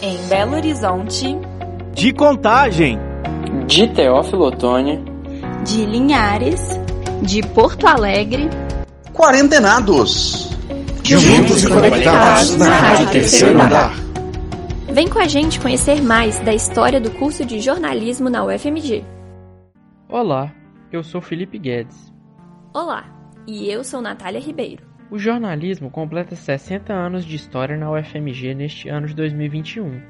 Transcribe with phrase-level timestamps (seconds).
[0.00, 1.36] Em Belo Horizonte.
[1.92, 2.98] De Contagem.
[3.66, 5.04] De Teófilo Otoni.
[5.66, 6.60] De Linhares.
[7.22, 8.48] De Porto Alegre.
[9.12, 10.50] Quarentenados.
[11.02, 13.92] Juntos e conectados na Rádio Terceiro Andar.
[14.92, 19.04] Vem com a gente conhecer mais da história do curso de jornalismo na UFMG.
[20.08, 20.54] Olá,
[20.92, 22.12] eu sou Felipe Guedes.
[22.72, 23.04] Olá,
[23.48, 24.87] e eu sou Natália Ribeiro.
[25.10, 30.02] O jornalismo completa 60 anos de história na UFMG neste ano de 2021.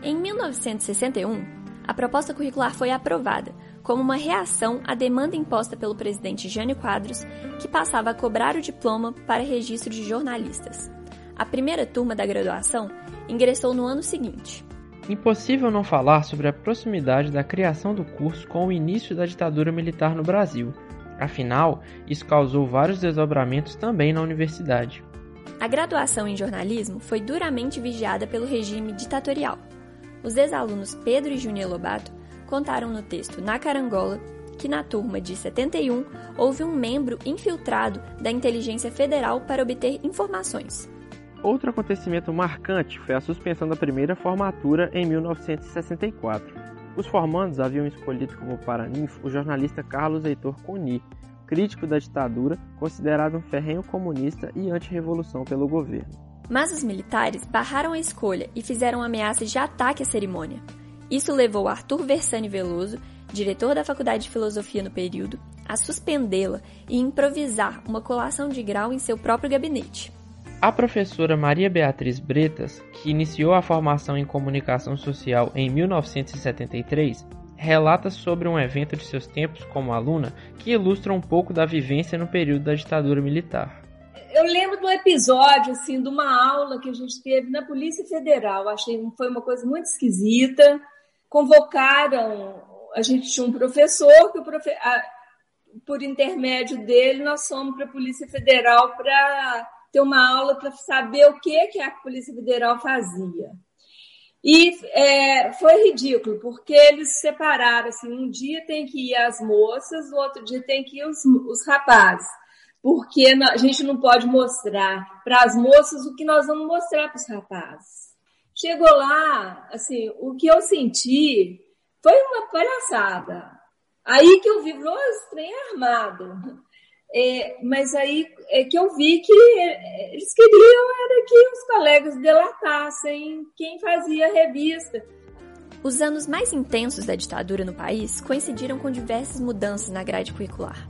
[0.00, 1.44] Em 1961,
[1.84, 7.24] a proposta curricular foi aprovada como uma reação à demanda imposta pelo presidente Jânio Quadros,
[7.60, 10.88] que passava a cobrar o diploma para registro de jornalistas.
[11.36, 12.88] A primeira turma da graduação
[13.28, 14.64] ingressou no ano seguinte.
[15.08, 19.72] Impossível não falar sobre a proximidade da criação do curso com o início da ditadura
[19.72, 20.72] militar no Brasil.
[21.24, 25.02] Afinal, isso causou vários desdobramentos também na universidade.
[25.58, 29.58] A graduação em jornalismo foi duramente vigiada pelo regime ditatorial.
[30.22, 32.12] Os ex-alunos Pedro e Júnior Lobato
[32.46, 34.20] contaram no texto Na Carangola
[34.58, 36.04] que na turma de 71
[36.36, 40.88] houve um membro infiltrado da Inteligência Federal para obter informações.
[41.42, 46.73] Outro acontecimento marcante foi a suspensão da primeira formatura em 1964.
[46.96, 51.02] Os formandos haviam escolhido como paraninfo o jornalista Carlos Heitor Coni,
[51.46, 56.12] crítico da ditadura, considerado um ferrenho comunista e anti-revolução pelo governo.
[56.48, 60.62] Mas os militares barraram a escolha e fizeram ameaças de ataque à cerimônia.
[61.10, 62.98] Isso levou Arthur Versani Veloso,
[63.32, 68.92] diretor da Faculdade de Filosofia no período, a suspendê-la e improvisar uma colação de grau
[68.92, 70.12] em seu próprio gabinete.
[70.64, 78.08] A professora Maria Beatriz Bretas, que iniciou a formação em comunicação social em 1973, relata
[78.08, 82.26] sobre um evento de seus tempos como aluna que ilustra um pouco da vivência no
[82.26, 83.82] período da ditadura militar.
[84.32, 88.66] Eu lembro um episódio assim de uma aula que a gente teve na Polícia Federal.
[88.66, 90.80] Achei foi uma coisa muito esquisita.
[91.28, 92.62] Convocaram,
[92.96, 95.02] a gente tinha um professor que o profe, a,
[95.84, 101.24] por intermédio dele nós fomos para a Polícia Federal para ter uma aula para saber
[101.26, 103.52] o que, que a Polícia Federal fazia.
[104.42, 110.10] E é, foi ridículo, porque eles separaram, assim, um dia tem que ir as moças,
[110.10, 112.26] o outro dia tem que ir os, os rapazes.
[112.82, 117.16] Porque a gente não pode mostrar para as moças o que nós vamos mostrar para
[117.16, 118.12] os rapazes.
[118.54, 121.60] Chegou lá, assim, o que eu senti
[122.02, 123.48] foi uma palhaçada.
[124.04, 126.62] Aí que eu vi, nossa, trem armado.
[127.16, 133.46] É, mas aí é que eu vi que eles queriam era que os colegas delatassem
[133.56, 135.00] quem fazia a revista.
[135.80, 140.88] Os anos mais intensos da ditadura no país coincidiram com diversas mudanças na grade curricular.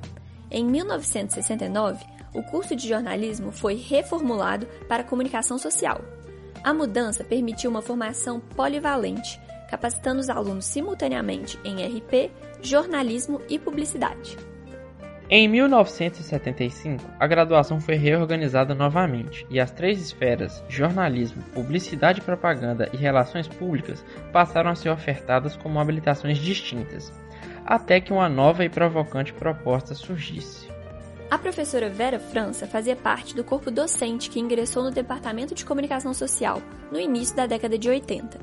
[0.50, 2.02] Em 1969,
[2.32, 6.00] o curso de jornalismo foi reformulado para comunicação social.
[6.62, 12.30] A mudança permitiu uma formação polivalente, capacitando os alunos simultaneamente em RP,
[12.62, 14.38] jornalismo e publicidade.
[15.36, 22.88] Em 1975, a graduação foi reorganizada novamente e as três esferas, jornalismo, publicidade e propaganda
[22.92, 27.12] e relações públicas, passaram a ser ofertadas como habilitações distintas,
[27.66, 30.68] até que uma nova e provocante proposta surgisse.
[31.28, 36.14] A professora Vera França fazia parte do corpo docente que ingressou no Departamento de Comunicação
[36.14, 36.62] Social
[36.92, 38.38] no início da década de 80.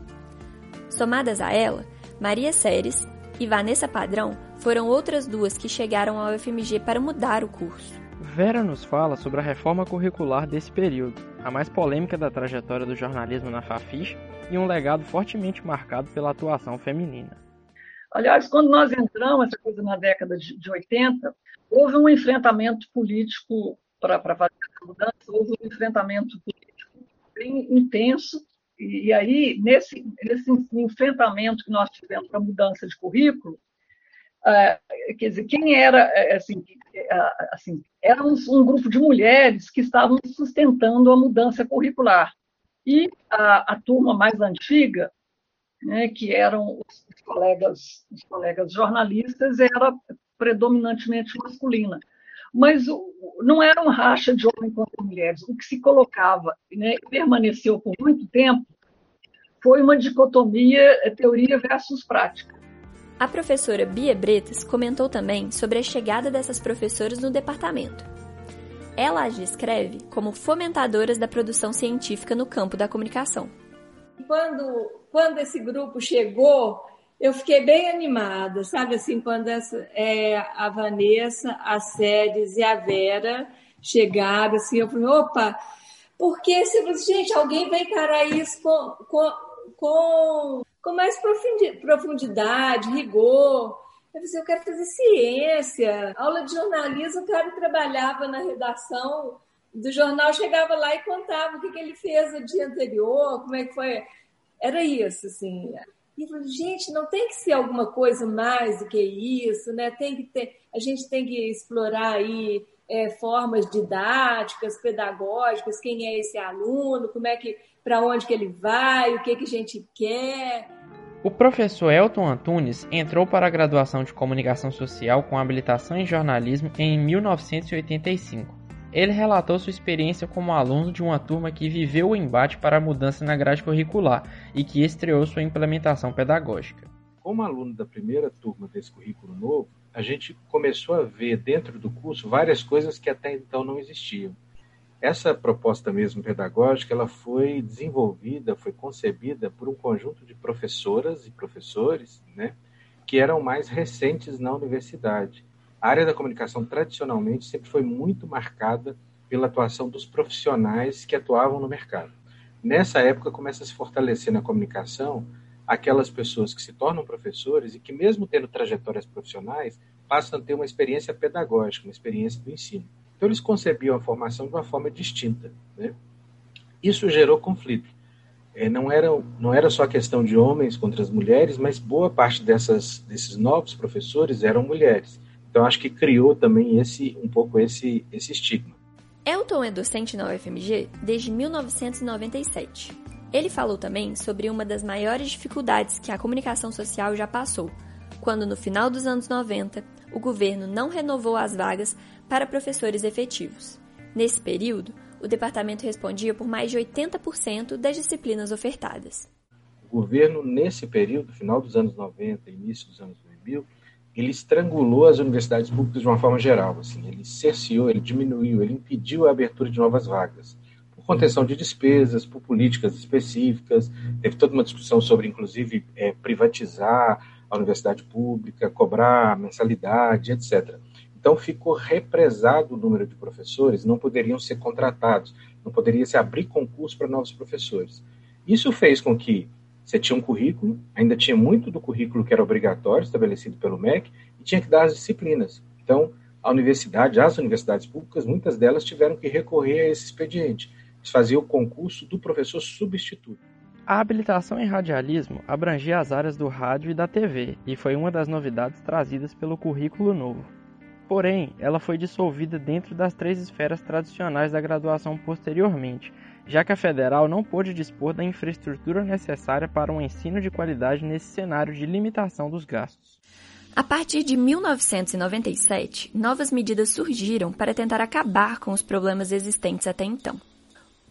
[0.90, 1.86] Somadas a ela,
[2.20, 3.08] Maria Séries
[3.42, 8.00] e Vanessa Padrão foram outras duas que chegaram ao UFMG para mudar o curso.
[8.20, 12.96] Vera nos fala sobre a reforma curricular desse período, a mais polêmica da trajetória do
[12.96, 14.16] jornalismo na Fafiche
[14.52, 17.36] e um legado fortemente marcado pela atuação feminina.
[18.12, 21.36] Aliás, quando nós entramos, essa coisa na década de, de 80,
[21.72, 26.92] houve um enfrentamento político para fazer essa mudança, houve um enfrentamento político
[27.34, 28.46] bem intenso,
[28.84, 33.60] e, aí, nesse, nesse enfrentamento que nós tivemos para a mudança de currículo,
[34.42, 40.18] Uh, quer dizer, quem era, assim, uh, assim era um, grupo de mulheres que estavam
[40.26, 42.34] sustentando a mudança curricular.
[42.84, 45.12] E a, a turma mais antiga,
[45.84, 49.94] né, que eram os, os, colegas, os colegas jornalistas, era
[50.40, 52.00] predominantemente masculina.
[52.52, 53.14] Mas o,
[53.44, 55.44] não era um racha de homem contra mulheres.
[55.44, 58.66] O que se colocava, né, permaneceu por muito tempo,
[59.62, 62.60] foi uma dicotomia eh, teoria versus prática.
[63.20, 68.04] A professora Bia Bretas comentou também sobre a chegada dessas professoras no departamento.
[68.98, 73.50] Ela as descreve como fomentadoras da produção científica no campo da comunicação.
[74.28, 76.82] Quando, quando esse grupo chegou,
[77.20, 82.76] eu fiquei bem animada, sabe assim, quando essa, é, a Vanessa, a Séries e a
[82.76, 83.48] Vera
[83.80, 85.60] chegaram, assim, eu falei, opa,
[86.18, 89.32] porque se gente, alguém vai encarar isso com, com
[89.82, 91.20] com, com mais
[91.82, 93.82] profundidade, rigor.
[94.14, 96.14] Eu disse, eu quero fazer ciência.
[96.18, 99.40] Aula de jornalismo, o cara trabalhava na redação
[99.74, 103.56] do jornal, chegava lá e contava o que, que ele fez no dia anterior, como
[103.56, 104.04] é que foi.
[104.62, 105.74] Era isso, assim.
[106.16, 109.90] E falei, gente, não tem que ser alguma coisa mais do que isso, né?
[109.90, 116.20] Tem que ter, a gente tem que explorar aí é, formas didáticas, pedagógicas, quem é
[116.20, 119.88] esse aluno, como é que, para onde que ele vai, o que que a gente
[119.96, 120.68] quer.
[121.24, 126.70] O professor Elton Antunes entrou para a graduação de Comunicação Social com habilitação em jornalismo
[126.78, 128.60] em 1985.
[128.92, 132.82] Ele relatou sua experiência como aluno de uma turma que viveu o embate para a
[132.82, 134.24] mudança na grade curricular
[134.54, 136.90] e que estreou sua implementação pedagógica.
[137.22, 141.90] Como aluno da primeira turma desse currículo novo, a gente começou a ver dentro do
[141.90, 144.36] curso várias coisas que até então não existiam.
[145.02, 151.32] Essa proposta mesmo pedagógica, ela foi desenvolvida, foi concebida por um conjunto de professoras e
[151.32, 152.56] professores, né,
[153.06, 155.44] que eram mais recentes na universidade.
[155.82, 158.96] A área da comunicação tradicionalmente sempre foi muito marcada
[159.28, 162.14] pela atuação dos profissionais que atuavam no mercado.
[162.64, 165.26] Nessa época começa a se fortalecer na comunicação
[165.72, 170.54] aquelas pessoas que se tornam professores e que, mesmo tendo trajetórias profissionais, passam a ter
[170.54, 172.84] uma experiência pedagógica, uma experiência do ensino.
[173.16, 175.50] Então, eles concebiam a formação de uma forma distinta.
[175.78, 175.94] Né?
[176.84, 177.90] Isso gerou conflito.
[178.54, 179.08] É, não, era,
[179.40, 183.74] não era só questão de homens contra as mulheres, mas boa parte dessas, desses novos
[183.74, 185.22] professores eram mulheres.
[185.50, 188.76] Então, acho que criou também esse um pouco esse, esse estigma.
[189.26, 196.00] Elton é docente na UFMG desde 1997 ele falou também sobre uma das maiores dificuldades
[196.00, 197.72] que a comunicação social já passou,
[198.20, 199.84] quando no final dos anos 90
[200.14, 201.96] o governo não renovou as vagas
[202.28, 203.80] para professores efetivos.
[204.14, 209.30] Nesse período, o departamento respondia por mais de 80% das disciplinas ofertadas.
[209.90, 213.66] O governo, nesse período, final dos anos 90 início dos anos 2000,
[214.14, 216.78] ele estrangulou as universidades públicas de uma forma geral.
[216.80, 220.58] Assim, ele cerceou, ele diminuiu, ele impediu a abertura de novas vagas
[221.12, 223.92] contenção de despesas, por políticas específicas.
[224.22, 227.20] Teve toda uma discussão sobre, inclusive, é, privatizar
[227.50, 230.78] a universidade pública, cobrar mensalidade, etc.
[231.20, 235.36] Então ficou represado o número de professores, não poderiam ser contratados,
[235.66, 238.02] não poderia se abrir concurso para novos professores.
[238.48, 239.50] Isso fez com que
[239.84, 244.10] você tinha um currículo, ainda tinha muito do currículo que era obrigatório, estabelecido pelo MEC,
[244.40, 245.62] e tinha que dar as disciplinas.
[245.84, 250.72] Então, a universidade, as universidades públicas, muitas delas tiveram que recorrer a esse expediente
[251.10, 253.40] fazia o concurso do professor substituto.
[253.86, 258.12] A habilitação em radialismo abrangia as áreas do rádio e da TV e foi uma
[258.12, 260.46] das novidades trazidas pelo currículo novo.
[261.08, 266.14] Porém, ela foi dissolvida dentro das três esferas tradicionais da graduação posteriormente,
[266.48, 271.04] já que a federal não pôde dispor da infraestrutura necessária para um ensino de qualidade
[271.04, 273.20] nesse cenário de limitação dos gastos.
[273.76, 280.06] A partir de 1997, novas medidas surgiram para tentar acabar com os problemas existentes até
[280.06, 280.40] então.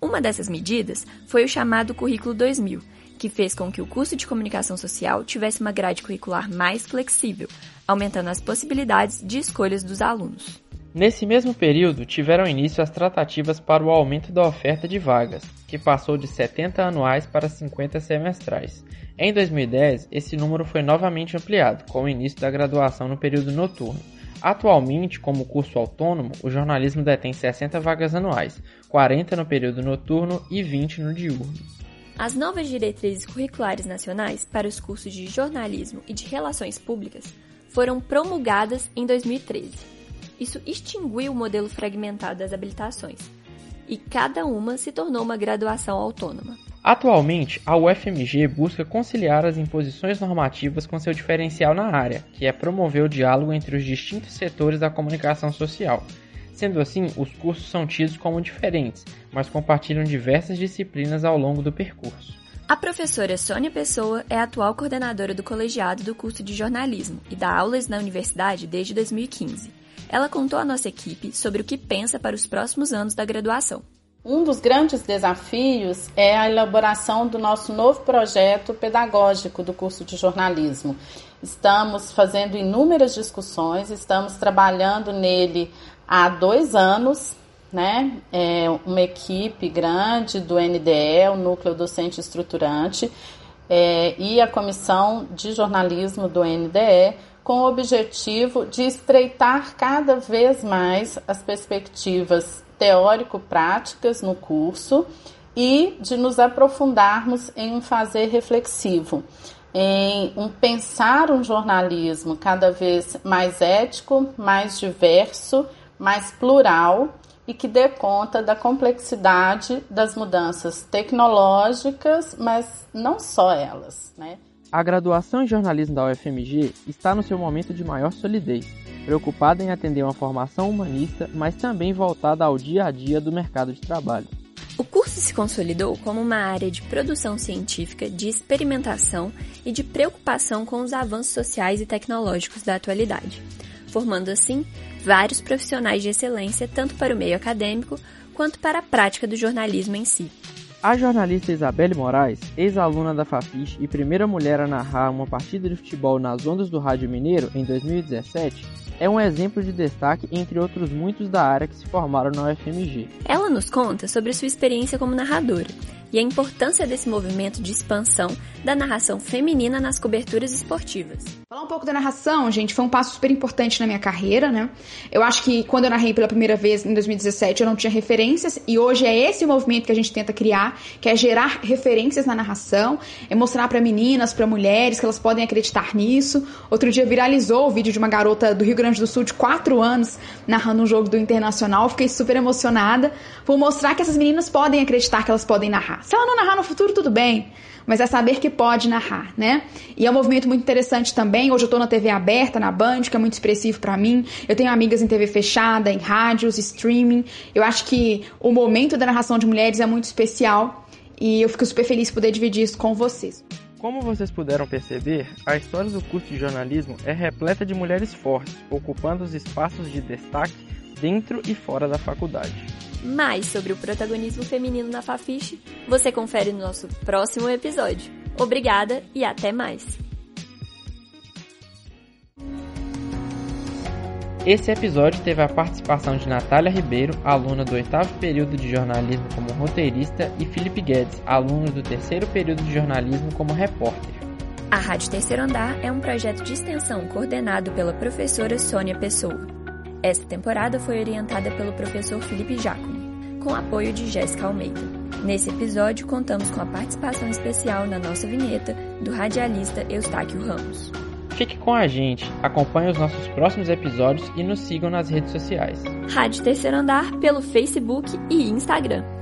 [0.03, 2.81] Uma dessas medidas foi o chamado Currículo 2000,
[3.19, 7.49] que fez com que o curso de comunicação social tivesse uma grade curricular mais flexível,
[7.87, 10.63] aumentando as possibilidades de escolhas dos alunos.
[10.95, 15.79] Nesse mesmo período, tiveram início as tratativas para o aumento da oferta de vagas, que
[15.79, 18.83] passou de 70 anuais para 50 semestrais.
[19.19, 24.01] Em 2010, esse número foi novamente ampliado, com o início da graduação no período noturno,
[24.41, 30.63] Atualmente, como curso autônomo, o jornalismo detém 60 vagas anuais, 40 no período noturno e
[30.63, 31.55] 20 no diurno.
[32.19, 37.33] As novas diretrizes curriculares nacionais para os cursos de jornalismo e de relações públicas
[37.71, 39.71] foram promulgadas em 2013.
[40.39, 43.21] Isso extinguiu o modelo fragmentado das habilitações,
[43.89, 46.59] e cada uma se tornou uma graduação autônoma.
[46.83, 52.53] Atualmente, a UFMG busca conciliar as imposições normativas com seu diferencial na área, que é
[52.53, 56.03] promover o diálogo entre os distintos setores da comunicação social.
[56.61, 59.03] Sendo assim, os cursos são tidos como diferentes,
[59.33, 62.39] mas compartilham diversas disciplinas ao longo do percurso.
[62.69, 67.35] A professora Sônia Pessoa é a atual coordenadora do colegiado do curso de jornalismo e
[67.35, 69.71] dá aulas na universidade desde 2015.
[70.07, 73.83] Ela contou à nossa equipe sobre o que pensa para os próximos anos da graduação.
[74.23, 80.15] Um dos grandes desafios é a elaboração do nosso novo projeto pedagógico do curso de
[80.15, 80.95] jornalismo.
[81.43, 85.73] Estamos fazendo inúmeras discussões, estamos trabalhando nele
[86.07, 87.35] há dois anos,
[87.73, 88.21] né?
[88.31, 93.11] É uma equipe grande do NDE, o Núcleo Docente Estruturante,
[93.71, 100.63] é, e a Comissão de Jornalismo do NDE, com o objetivo de estreitar cada vez
[100.63, 105.07] mais as perspectivas teórico-práticas no curso
[105.57, 109.23] e de nos aprofundarmos em um fazer reflexivo,
[109.75, 115.67] em um pensar um jornalismo cada vez mais ético, mais diverso,
[115.99, 117.09] mais plural
[117.47, 124.39] e que dê conta da complexidade das mudanças tecnológicas, mas não só elas, né?
[124.73, 128.69] A graduação em jornalismo da UFMG está no seu momento de maior solidez,
[129.05, 133.73] preocupada em atender uma formação humanista, mas também voltada ao dia a dia do mercado
[133.73, 134.29] de trabalho.
[134.81, 139.31] O curso se consolidou como uma área de produção científica, de experimentação
[139.63, 143.43] e de preocupação com os avanços sociais e tecnológicos da atualidade,
[143.89, 144.65] formando assim
[145.05, 148.01] vários profissionais de excelência tanto para o meio acadêmico
[148.33, 150.31] quanto para a prática do jornalismo em si.
[150.83, 155.77] A jornalista Isabelle Moraes, ex-aluna da Fafiche e primeira mulher a narrar uma partida de
[155.77, 158.67] futebol nas ondas do Rádio Mineiro em 2017,
[158.99, 163.11] é um exemplo de destaque entre outros muitos da área que se formaram na UFMG.
[163.27, 165.69] Ela nos conta sobre sua experiência como narradora
[166.11, 168.29] e a importância desse movimento de expansão
[168.65, 171.40] da narração feminina nas coberturas esportivas.
[171.51, 174.71] Falar um pouco da narração, gente, foi um passo super importante na minha carreira, né?
[175.11, 178.61] Eu acho que quando eu narrei pela primeira vez em 2017, eu não tinha referências
[178.69, 182.25] e hoje é esse o movimento que a gente tenta criar, que é gerar referências
[182.25, 186.47] na narração, é mostrar para meninas, para mulheres que elas podem acreditar nisso.
[186.71, 189.83] Outro dia viralizou o vídeo de uma garota do Rio Grande do Sul de 4
[189.83, 193.13] anos narrando um jogo do Internacional, fiquei super emocionada.
[193.45, 196.05] Vou mostrar que essas meninas podem acreditar que elas podem narrar.
[196.05, 197.53] Se ela não narrar no futuro, tudo bem.
[197.87, 199.63] Mas é saber que pode narrar, né?
[199.97, 201.51] E é um movimento muito interessante também.
[201.51, 204.25] Hoje eu tô na TV aberta, na Band, que é muito expressivo para mim.
[204.49, 207.25] Eu tenho amigas em TV fechada, em rádios, streaming.
[207.55, 210.87] Eu acho que o momento da narração de mulheres é muito especial
[211.21, 213.45] e eu fico super feliz de poder dividir isso com vocês.
[213.79, 218.55] Como vocês puderam perceber, a história do curso de jornalismo é repleta de mulheres fortes,
[218.69, 220.53] ocupando os espaços de destaque
[221.01, 222.55] dentro e fora da faculdade.
[223.03, 228.13] Mais sobre o protagonismo feminino na Fafiche, você confere no nosso próximo episódio.
[228.39, 229.99] Obrigada e até mais!
[234.47, 239.53] Esse episódio teve a participação de Natália Ribeiro, aluna do oitavo período de jornalismo como
[239.53, 244.15] roteirista, e Felipe Guedes, aluno do terceiro período de jornalismo como repórter.
[244.71, 249.60] A Rádio Terceiro Andar é um projeto de extensão coordenado pela professora Sônia Pessoa.
[250.03, 254.81] Esta temporada foi orientada pelo professor Felipe Giacomo, com apoio de Jéssica Almeida.
[255.23, 260.91] Nesse episódio, contamos com a participação especial na nossa vinheta do radialista Eustáquio Ramos.
[261.33, 265.83] Fique com a gente, acompanhe os nossos próximos episódios e nos sigam nas redes sociais.
[266.13, 269.20] Rádio Terceiro Andar pelo Facebook e Instagram.